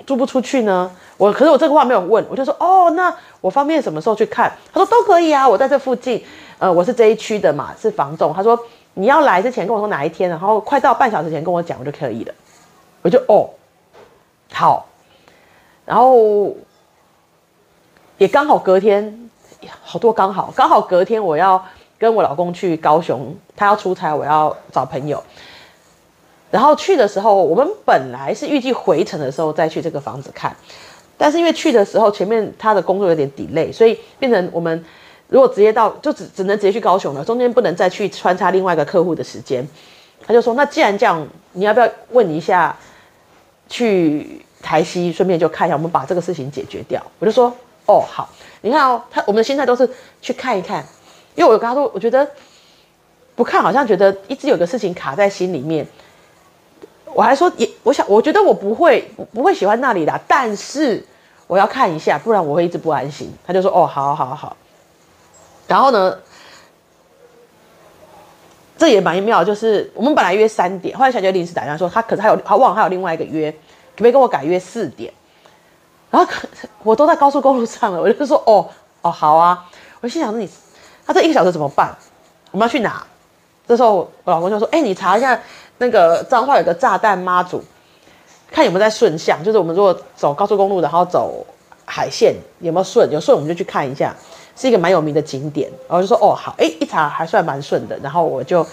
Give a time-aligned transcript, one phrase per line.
[0.07, 0.91] 租不出去呢？
[1.19, 4.51] 我可是我这个话没有问，我就说哦，那我方便什么时候去看？
[4.73, 6.25] 他说都可以啊，我在这附近，
[6.59, 8.33] 呃，我是这一区的嘛，是房仲。
[8.33, 8.59] 他说
[8.95, 12.33] 你要来之前跟我说哪一天，然后快到半小时前跟我讲，我就可以了。
[13.03, 13.51] 我就哦，
[14.55, 14.87] 好，
[15.85, 16.57] 然后
[18.17, 19.27] 也刚好隔天。
[19.83, 21.63] 好多刚好刚好隔天我要
[21.99, 25.23] 跟我老公去高雄，他要出差，我要找朋友。
[26.51, 30.57] 然后去的时候，我们本来是预计回程的时候再去这个房子看，
[31.17, 34.85] 但是因为去的时候前面他的工作有点 delay，所以变成我们
[35.29, 39.67] 如果直接到就只只能直接去高雄了，中间不能再去穿插另外一个客户的时间。
[40.27, 42.77] 他就说：“那既然这样，你要不要问一下
[43.69, 47.53] 去台西，顺便就看一下，我们把这个事情解决掉？”我就说
[47.87, 48.29] ：“哦，好。”
[48.61, 49.89] 你看哦，他我们的心态都是
[50.21, 50.85] 去看一看，
[51.35, 52.29] 因为我跟他说，我觉得
[53.37, 55.87] 不看好像觉得一直有个事情卡在心里面。
[57.15, 61.05] 我还说也，我想我觉得我不会不会喜欢那里的，但是
[61.47, 63.33] 我要看一下，不然我会一直不安心。
[63.47, 64.57] 他就说哦，好好好。
[65.67, 66.19] 然后呢，
[68.77, 73.59] 这也蛮妙，就是我们本来约三点，后来小姐临时打电话说他可是还有他忘了还有另外一个约，可
[73.97, 75.13] 不可以跟我改约四点？
[76.11, 76.33] 然后
[76.83, 78.67] 我都在高速公路上了，我就说哦
[79.03, 79.65] 哦好啊，
[80.01, 80.49] 我心想说你，
[81.07, 81.95] 他这一个小时怎么办？
[82.51, 83.07] 我们要去哪？
[83.67, 85.39] 这时候我老公就说，哎，你查一下
[85.77, 87.63] 那个彰化有个炸弹妈祖，
[88.51, 91.45] 看有没有在顺向，就是我们如果走高速公路，然后走
[91.85, 93.11] 海线有没有顺？
[93.11, 94.15] 有顺我们就去看一下，
[94.57, 95.71] 是一个蛮有名的景点。
[95.87, 98.67] 然后就说哦好，哎一查还算蛮顺的，然后我就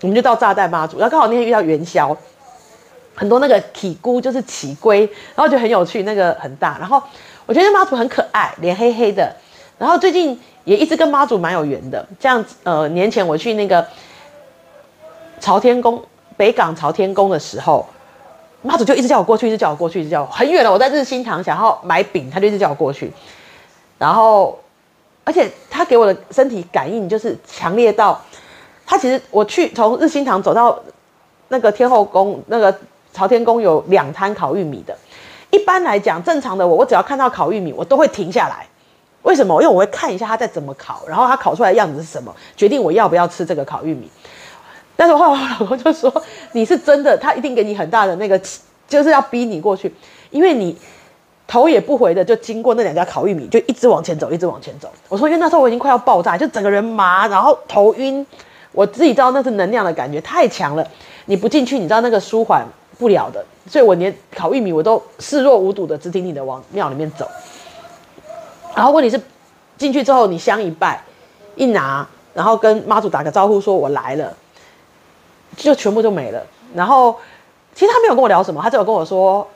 [0.00, 2.16] 我们就到炸弹妈祖，然后刚好那天遇到元宵。
[3.14, 5.00] 很多那个起龟就是起龟，
[5.34, 6.76] 然后就很有趣，那个很大。
[6.78, 7.02] 然后
[7.46, 9.34] 我觉得妈祖很可爱，脸黑黑的。
[9.78, 12.06] 然后最近也一直跟妈祖蛮有缘的。
[12.18, 13.86] 这样子，呃，年前我去那个
[15.40, 16.02] 朝天宫
[16.36, 17.86] 北港朝天宫的时候，
[18.62, 20.72] 妈祖就一直叫我过去，一直叫我过去，一直叫我很远了。
[20.72, 23.12] 我在日新堂想要买饼，他就一直叫我过去。
[23.98, 24.58] 然后
[25.22, 28.20] 而且他给我的身体感应就是强烈到，
[28.86, 30.78] 他其实我去从日新堂走到
[31.48, 32.76] 那个天后宫那个
[33.14, 34.94] 朝天宫有两摊烤玉米的。
[35.50, 38.66] 一般来讲，正常的我，我只要看到烤玉米，我都会停下来。
[39.22, 39.62] 为什么？
[39.62, 44.10] 因为我会看一下他在怎么烤，然后他烤出来的样子是什么，决定我要不要吃这个烤玉米。
[44.96, 46.12] 但是后来我老公就说
[46.52, 48.38] ：“你是真的，他一定给你很大的那个，
[48.86, 49.94] 就是要逼你过去，
[50.30, 50.76] 因为你
[51.46, 58.26] 头也不回的就经过那两家烤玉米，就一直往前走，一直往前走。”我说：“因为那时候我已经快要爆炸，就整个人麻，然后头晕，
[58.72, 60.86] 我自己知道那是能量的感觉太强了，
[61.26, 62.66] 你不进去，你知道那个舒缓。”
[62.98, 67.28] 不了的，所以我连烤玉米我都视若无睹的，直挺挺的往庙里面走。
[68.74, 69.20] 然后问题是，
[69.76, 71.02] 进去之后你香一拜，
[71.56, 74.32] 一拿，然后跟妈祖打个招呼，说我来了，
[75.56, 76.42] 就全部就没了。
[76.74, 77.16] 然后
[77.74, 79.46] 其实他没有跟我聊什么，他只有跟我说，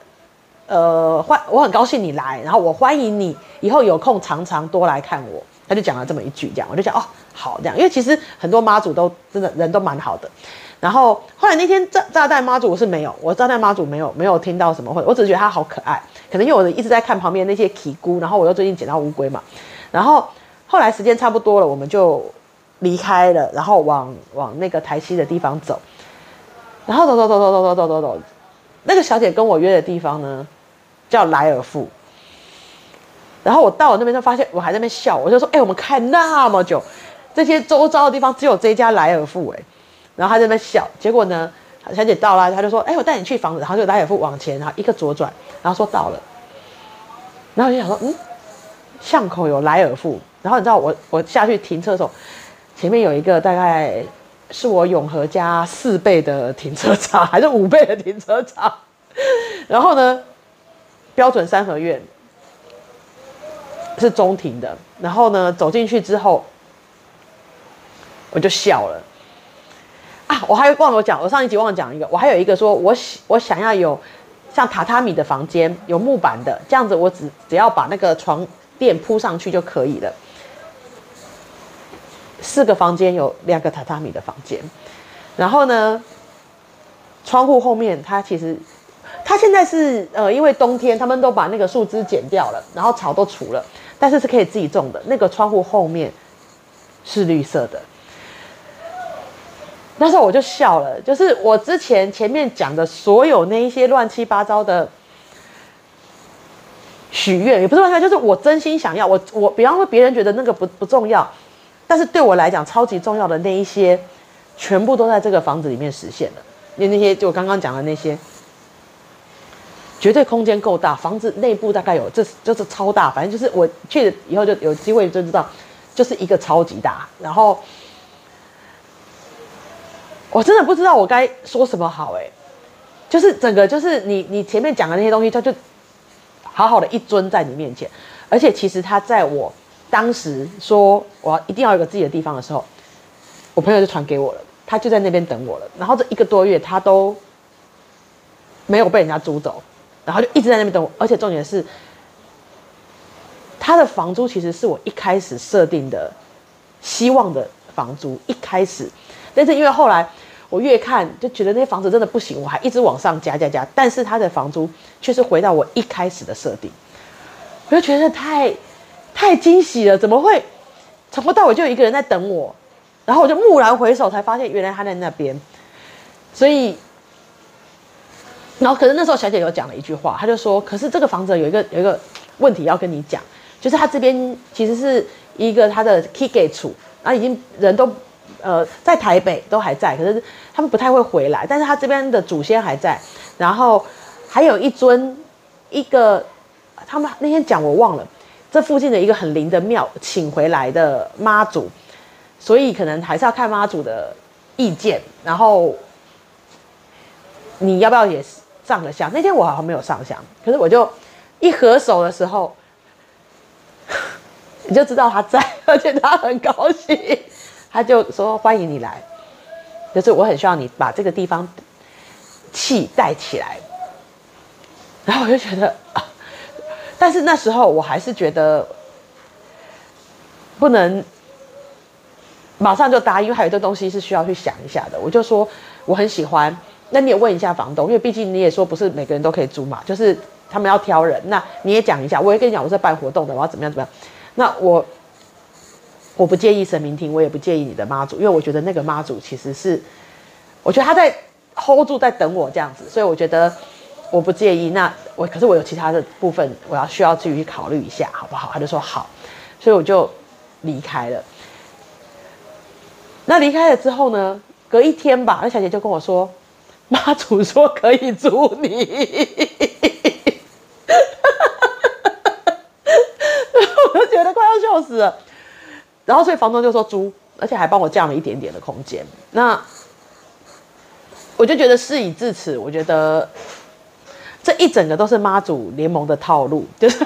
[0.67, 5.43] 呃，欢，我很高兴你来，然后我欢迎你以后有空常常多来看我。
[5.69, 10.31] 他就讲了这么一句，这样我就讲哦，好这样，因为其实很多妈祖都真的人都蛮好的。
[10.81, 19.43] 然后后来那天炸炸弹妈祖我是没有，我炸弹妈祖没有没有听到什么，或者我只是觉得他好可爱，可能因为我一直在看旁边那些奇姑，然后我又最近捡到乌龟嘛，
[19.91, 20.25] 然后
[20.69, 22.25] 后来时间差不多了，我们就
[22.79, 25.81] 离开了，然后往往那个台西的地方走，
[26.87, 28.23] 然后走走走走走走走走走，
[28.85, 30.47] 那个小姐跟我约的地方呢
[31.11, 31.89] 叫莱尔富，
[33.43, 36.81] 然后我到了那边就发现我还在那边笑，我就说，哎，我们开那么久，
[37.35, 39.61] 这些周遭的地方只有这家莱尔富，哎。
[40.19, 41.49] 然后他在那笑，结果呢，
[41.95, 45.33] 小姐到了，他就说：“哎，我带你去房子。”然后就来尔富往前，然后一个左转，
[45.63, 46.21] 然后说到了。
[47.55, 48.13] 然后我就想说：“嗯，
[49.01, 52.11] 巷口有莱尔富。”然后你知道我我下去停车的时候，
[52.77, 54.03] 前面有一个大概
[54.51, 58.75] 是我永和家四倍的停车场， 还是五倍的停车场。
[59.69, 60.21] 然后呢，
[61.15, 62.03] 标准三合院
[63.99, 64.77] 是中庭的。
[65.01, 66.45] 然后呢，走进去之后，
[68.33, 69.01] 我就笑了。
[70.47, 73.99] 我还忘了讲，我上一集忘了讲一个，我还有一个说，我想我想要有
[74.53, 78.47] 像榻榻米的房间，有木板的，这样子我只只要把那个床
[78.79, 80.13] 垫铺上去就可以了。
[82.41, 84.61] 四个房间有两个榻榻米的房间，
[85.37, 86.03] 然后呢，
[87.25, 88.57] 窗户后面它其实
[89.25, 93.65] 它现在是呃，因为冬天他们都把那个树枝剪掉了，然后草都除了，
[93.99, 95.03] 但是是可以自己种的。
[95.07, 96.13] 那个窗户后面
[97.05, 97.81] 是绿色的。
[100.01, 104.89] 那时候我就笑了，就是我之前前面讲的所有那一些乱七八糟的
[107.11, 109.05] 许愿，也不是乱七八糟，就是我真心想要。
[109.05, 111.29] 我我比方说别人觉得那个不不重要，
[111.89, 113.99] 但是对我来讲超级重要的那一些，
[114.57, 116.43] 全部都在这个房子里面实现了。
[116.77, 118.17] 因为那些就我刚刚讲的那些，
[119.99, 125.45] 绝对空间够大，房子内部大概有这就是超大，反正就是我去了以后就有机会就知道，
[125.93, 127.59] 就是一个超级大，然后。
[130.31, 132.31] 我真的不知道我该说什么好哎，
[133.09, 135.53] 就是整个就是你你前面讲的那些东西，他就
[136.43, 137.91] 好好的一尊在你面前，
[138.29, 139.51] 而且其实他在我
[139.89, 142.63] 当时说我要一定要有个自己的地方的时候，
[143.55, 147.17] 我朋友就传给我了，他就在那边等我了，然后这一个多月他都
[148.67, 149.63] 没有被人家租走，
[150.05, 151.65] 然后就一直在那边等我，而且重点是
[153.59, 156.13] 他的房租其实是我一开始设定的
[156.83, 158.91] 希望的房租，一开始。
[159.39, 160.05] 但是因为后来
[160.51, 164.69] 我越看就觉得那些房子真的不行，我还一直往上加加加，但是他的房租
[165.01, 166.69] 却是回到我一开始的设定，
[167.69, 168.53] 我就觉得太
[169.15, 170.43] 太惊喜了，怎么会
[171.13, 172.53] 从头到尾就有一个人在等我？
[173.07, 175.41] 然后我就蓦然回首，才发现原来他在那边。
[176.35, 176.77] 所以，
[178.59, 181.99] 然后可是那时候小姐有讲了一句话，她就说：“可是这个房子有一个有一个
[182.39, 183.23] 问题要跟你讲，
[183.61, 187.89] 就是他这边其实是一个他的 key gate 处，然后已经人都。”
[188.43, 190.23] 呃，在台北都还在，可是
[190.55, 191.47] 他们不太会回来。
[191.49, 192.99] 但是他这边的祖先还在，
[193.37, 193.85] 然后
[194.29, 195.17] 还有一尊
[195.71, 196.25] 一个，
[196.87, 198.07] 他们那天讲我忘了，
[198.51, 201.69] 这附近的一个很灵的庙请回来的妈祖，
[202.39, 204.15] 所以可能还是要看妈祖的
[204.57, 205.01] 意见。
[205.25, 205.75] 然后
[207.59, 208.25] 你要不要也
[208.65, 209.11] 上个香？
[209.13, 210.89] 那天我好像没有上香，可是我就
[211.41, 212.55] 一合手的时候，
[214.69, 216.97] 你就知道他在，而且他很高兴。
[217.71, 219.03] 他就说：“欢迎你来，
[219.95, 221.47] 就是我很需要你把这个地方
[222.53, 223.59] 气带起来。”
[225.05, 225.75] 然后我就觉得，
[226.99, 228.67] 但是那时候我还是觉得
[230.59, 231.03] 不能
[232.59, 234.99] 马上就答应，因为还有这东西是需要去想一下的。
[234.99, 235.49] 我就说
[235.85, 236.55] 我很喜欢，
[236.91, 240.15] 那你也问一下房东，因为毕竟你也说不是每个人都可以租嘛，就是
[240.51, 243.89] 他们要挑人，那你也讲一下，我也跟你讲我是办活动的，我要怎么样怎么样。
[244.35, 244.85] 那我
[246.19, 249.81] 我不介意神明厅，我也不介意你的妈祖，因为我觉得那个妈祖其实是，
[250.63, 251.15] 我觉得他在
[251.55, 253.51] hold 住，在等我这样子，所以我觉得
[254.11, 254.71] 我不介意。
[254.71, 258.51] 那我可是我有其他的部分，我要需要自己去考虑一下，好不好？
[258.53, 259.09] 他就说好，
[259.61, 260.11] 所以我就
[260.63, 261.23] 离开了。
[263.27, 264.43] 那离开了之后呢？
[264.71, 266.31] 隔一天吧，那小姐就跟我说，
[266.89, 268.69] 妈祖说可以租你，
[273.95, 275.17] 我就觉得快要笑死了。
[276.09, 279.05] 然后所以房东就说租，而且还帮我降了一点点的空间。
[279.33, 279.63] 那
[281.37, 283.29] 我就觉得事已至此，我觉得
[284.43, 287.05] 这一整个都是妈祖联盟的套路，就是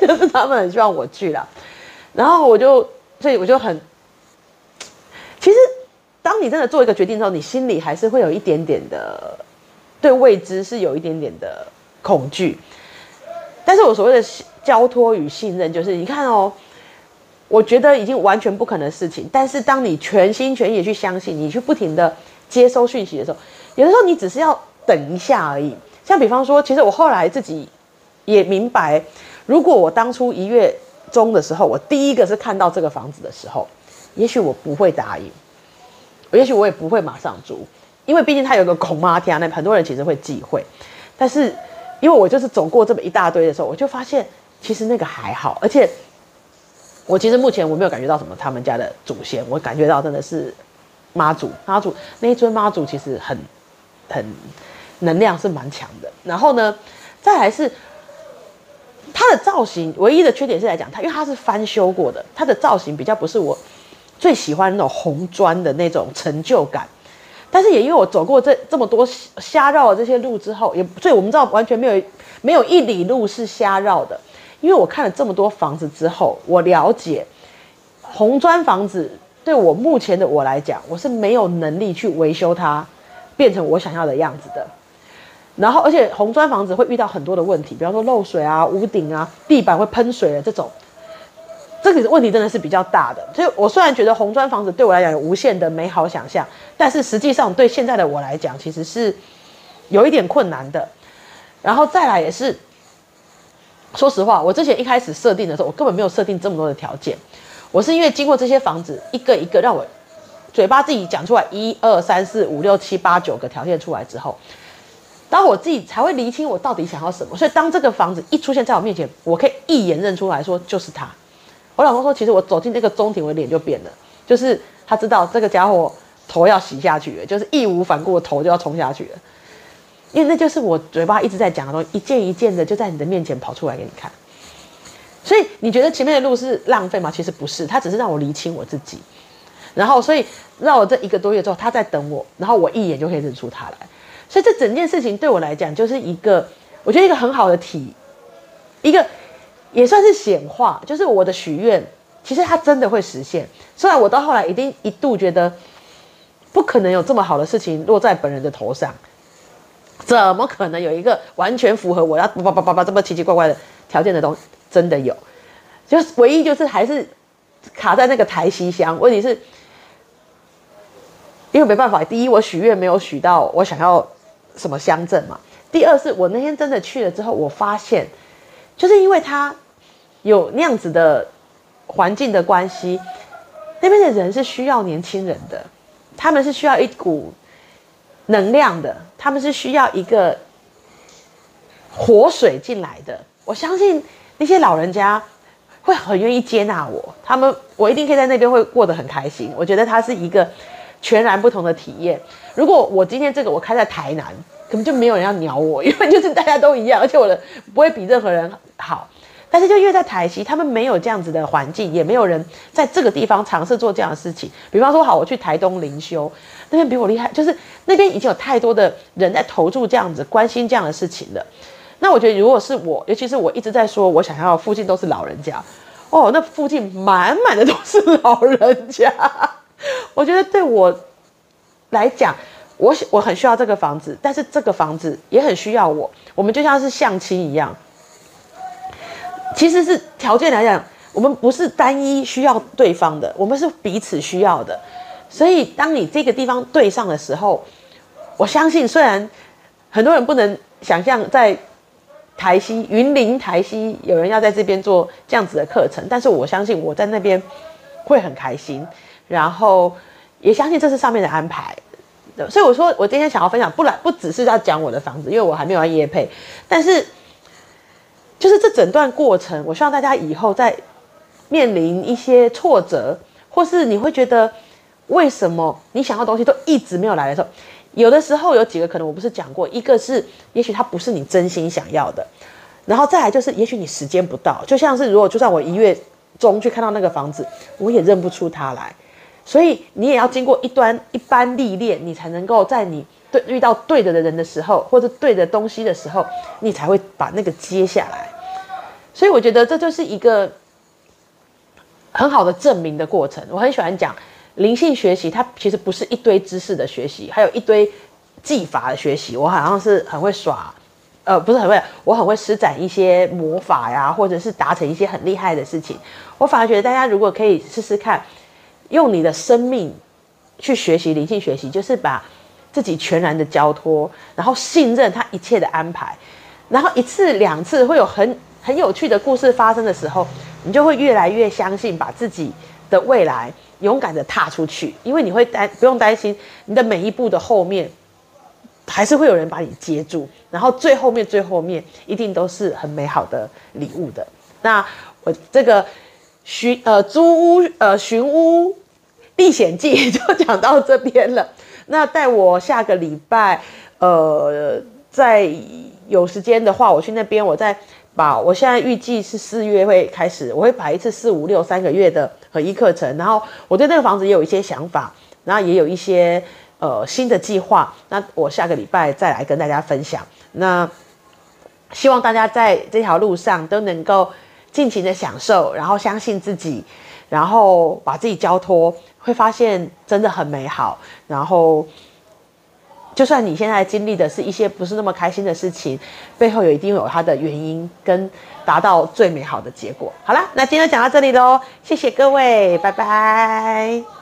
[0.00, 1.48] 就是他们很希望我去了，
[2.12, 2.84] 然后我就
[3.20, 3.80] 所以我就很。
[5.38, 5.56] 其实，
[6.22, 9.38] 当你真的做一个决定之后，你心里还是会有一点点的
[10.00, 11.64] 对未知是有一点点的
[12.02, 12.58] 恐惧。
[13.64, 14.28] 但是我所谓的
[14.64, 16.52] 交托与信任，就是你看哦，
[17.50, 22.16] 我觉得已经完全不可能的事情，但是当你全心全意去相信，你去不停的
[22.48, 23.36] 接收讯息的时候，
[23.74, 25.74] 有的时候你只是要等一下而已。
[26.04, 27.68] 像比方说，其实我后来自己
[28.24, 29.02] 也明白，
[29.44, 30.74] 如果我当初一月
[31.10, 33.68] 中的时候，我第一个是看到这个房子的时候。
[34.16, 35.30] 也许我不会答应，
[36.32, 37.64] 也许我也不会马上租，
[38.06, 40.60] 因为毕竟他有个孔妈天，那很多人其实会忌讳。
[41.16, 41.54] 但是
[42.00, 44.26] 因为我就是走过这么一大堆的时候，我就发现
[44.60, 45.88] 其实那个还好，而且
[47.10, 50.54] 我其实目前我没有感觉到什么他们家的祖先，我感觉到真的是
[51.12, 53.36] 妈祖，妈祖那一尊妈祖其实很
[54.08, 54.24] 很
[55.00, 56.10] 能量是蛮强的。
[56.22, 56.74] 然后呢，
[57.20, 57.70] 再来是。
[59.12, 63.58] 它的造型唯一的缺点是来讲，它因为它是翻修过的，它的造型比较不是我
[64.20, 66.86] 最喜欢那种红砖的那种成就感。
[67.50, 69.04] 但是也因为我走过这这么多
[69.38, 72.02] 瞎绕的这些路之后，也所以我们知道完全没有
[72.40, 74.18] 没有一里路是瞎绕的。
[74.60, 77.26] 因为我看了这么多房子之后，我了解
[78.02, 79.10] 红砖房子
[79.44, 82.86] 对我目前的我来讲，我是没有能力去维修它
[83.36, 84.66] 变成我想要的样子的。
[85.56, 90.70] 然后，而且红砖房子会遇到很多的问题，比方说漏水啊、屋顶啊、地板会喷水的这种，
[91.82, 93.28] 这个问题真的是比较大的。
[93.34, 99.14] 所以我虽然觉得红砖房子对我来讲有无限的美好想象，但是实际上对现在的我来讲，其实是
[99.88, 100.88] 有一点困难的。
[101.60, 102.56] 然后再来也是，
[104.00, 107.14] 说实话，我之前一开始设定的时候，我根本没有设定这么多的条件，
[107.70, 109.86] 我是因为经过这些房子一个一个让我
[110.54, 114.34] 嘴巴自己讲出来，一二三四五六七八九个条件出来之后。
[115.28, 121.06] 当我自己才会厘清我到底想要什么，所以当这个房子一出现在我面前，我可以一眼认出来说就是他。
[121.76, 123.90] 我老公说，其实我走进这个中庭，我的脸就变了，
[124.26, 125.92] 就是他知道这个家伙
[126.26, 129.18] 头要洗下去了，就是义无反顾的头就要冲下去了，
[130.12, 134.10] 因为那就是我嘴巴一直在讲的东西，一件一件的就在你的面前跑出来给你看。
[135.22, 137.10] 所以你觉得前面的路是浪费吗？
[137.10, 138.98] 其实不是，他只是让我厘清我自己。
[139.74, 140.24] 然后，所以
[140.58, 143.76] 让我这一个多月之后，他在等我，然后我一眼就可以认出他来。
[144.28, 146.48] 所以这整件事情对我来讲就是一个，
[146.82, 147.92] 我觉得一个很好的体，
[148.82, 149.06] 一个
[149.72, 151.84] 也算是显化，就是我的许愿，
[152.24, 153.48] 其实它真的会实现。
[153.76, 155.52] 虽然我到后来一定一度觉得，
[156.52, 158.92] 不可能有这么好的事情落在本人的头上，
[160.18, 163.56] 怎么可能有一个完全符合我要叭叭叭叭这么奇奇怪怪的
[163.88, 164.40] 条件的东西？
[164.70, 165.16] 真的有，
[165.86, 167.08] 就是唯一就是还是
[167.74, 169.40] 卡在那个台西乡，问题是，
[171.52, 174.06] 因为没办法，第一我许愿没有许到我想要。
[174.56, 175.38] 什么乡镇嘛？
[175.70, 178.04] 第二是我那天真的去了之后，我发现，
[178.76, 179.54] 就是因为他
[180.22, 181.24] 有那样子的
[181.86, 183.00] 环境的关系，
[183.80, 185.64] 那边的人是需要年轻人的，
[186.16, 187.32] 他们是需要一股
[188.26, 190.36] 能量的，他们是需要一个
[191.90, 193.20] 活水进来的。
[193.44, 194.02] 我相信
[194.38, 195.22] 那些老人家
[195.82, 199.52] 会很愿意接纳我，他们我一定可以在那边会过得很开心。
[199.56, 200.48] 我觉得他是一个。
[201.02, 202.20] 全然不同的体验。
[202.54, 204.26] 如果我今天这个我开在台南，
[204.68, 207.40] 根本就没有人要鸟我，因为就是大家都一样，而且我的
[207.72, 209.08] 不会比任何人好。
[209.50, 214.50] 但是就因为在台西，他们没有这样子的环境，也没有人在这个地方尝试做这样的事情。
[214.70, 216.30] 比方说，好，我去台东灵修，
[216.70, 221.44] 那边比我厉害，就是那边已经有太多的人在投注这样子、关心这样的事情了。
[221.98, 225.62] 那我觉得，如果是我，尤其是我一直在说我想要附近都是老人家，
[226.10, 229.12] 哦，那附近满满的都是老人家。
[230.14, 230.94] 我觉得对我
[231.90, 232.34] 来讲，
[232.76, 236.10] 我我很需要这个房子，但是这个房子也很需要我。
[236.34, 237.76] 我们就像是相亲一样，
[239.56, 244.78] 其实是条件来讲，我们不是单一需要对方的，我们是彼此需要的。
[245.28, 247.64] 所以，当你这个地方对上的时候，
[248.36, 249.28] 我相信，虽然
[249.90, 251.56] 很多人不能想象在
[252.36, 257.40] 台西云林台西有人要在这边做这样子的课程，但是我相信我在那边
[258.04, 258.86] 会很开心，
[259.28, 259.94] 然后
[260.40, 261.76] 也相信这是上面的安排。
[262.48, 266.26] 所以我说我今天想要分享，不然不只是要讲我的房子，因为我还没有要业配，
[266.66, 267.06] 但是
[268.40, 270.74] 就是这整段过程，我希望大家以后在
[271.50, 273.16] 面临一些挫折，
[273.50, 274.50] 或是你会觉得
[275.08, 277.46] 为什么你想要的东西都一直没有来的时候。
[277.92, 282.26] 有的时候有几个可能我不是讲过，一个是也许它不是你真心想要的，
[282.86, 285.96] 然后再来就是也许你时间不到，就像是如果就算我一月
[286.38, 287.44] 中去看到那个房子，
[287.78, 288.94] 我也认不出它来，
[289.44, 296.24] 所以你也要经过一段一般历练，你才能够在你对遇到对的人的时候，或者对的东西的时候，
[296.60, 298.28] 你才会把那个接下来。
[299.12, 300.50] 所以我觉得这就是一个
[302.12, 304.14] 很好的证明的过程，我很喜欢讲。
[304.56, 307.90] 灵性学习，它其实不是一堆知识的学习，还有一堆
[308.42, 309.36] 技法的学习。
[309.36, 310.74] 我好像是很会耍，
[311.24, 315.96] 呃，不是很会，我很会施展一些魔法呀，或者是达成一些很厉害的事情。
[316.36, 318.22] 我反而觉得大家如果可以试试看，
[318.88, 319.94] 用你的生命
[320.58, 322.22] 去学习灵性学习，就是把
[322.72, 326.16] 自己全然的交托，然后信任他一切的安排，
[326.68, 330.26] 然后一次两次会有很很有趣的故事发生的时候，
[330.64, 332.52] 你就会越来越相信，把自己
[332.88, 333.52] 的未来。
[333.80, 336.36] 勇敢的踏出去，因为你会担不用担心
[336.66, 337.90] 你的每一步的后面，
[338.86, 344.26] 还是会有人把你接住，然后最后面最后面一定都是很美好的礼物的。
[344.60, 344.84] 那
[345.24, 345.82] 我这个
[346.44, 348.76] 寻呃租屋呃寻屋
[349.36, 351.48] 历险记 就讲到这边了。
[351.90, 353.60] 那待我下个礼拜
[353.98, 354.80] 呃
[355.10, 355.46] 再
[356.08, 357.76] 有时间的话，我去那边我再。
[358.12, 366.42] 把我现在预计是四月会开始，我会排一次四五六三个月的合一课程，然后我对那个房子也有一些想法，然后也有一些
[366.80, 370.20] 呃新的计划，那我下个礼拜再来跟大家分享。
[370.52, 370.90] 那
[371.92, 374.28] 希望大家在这条路上都能够
[374.72, 376.84] 尽情的享受，然后相信自己，
[377.30, 381.86] 然后把自己交托，会发现真的很美好，然后。
[383.12, 385.98] 就算你现在经历的是一些不是那么开心的事情，
[386.38, 388.30] 背后也一定有它的原因，跟
[388.64, 390.10] 达到最美好的结果。
[390.24, 394.19] 好啦，那今天就讲到这里喽，谢谢各位，拜拜。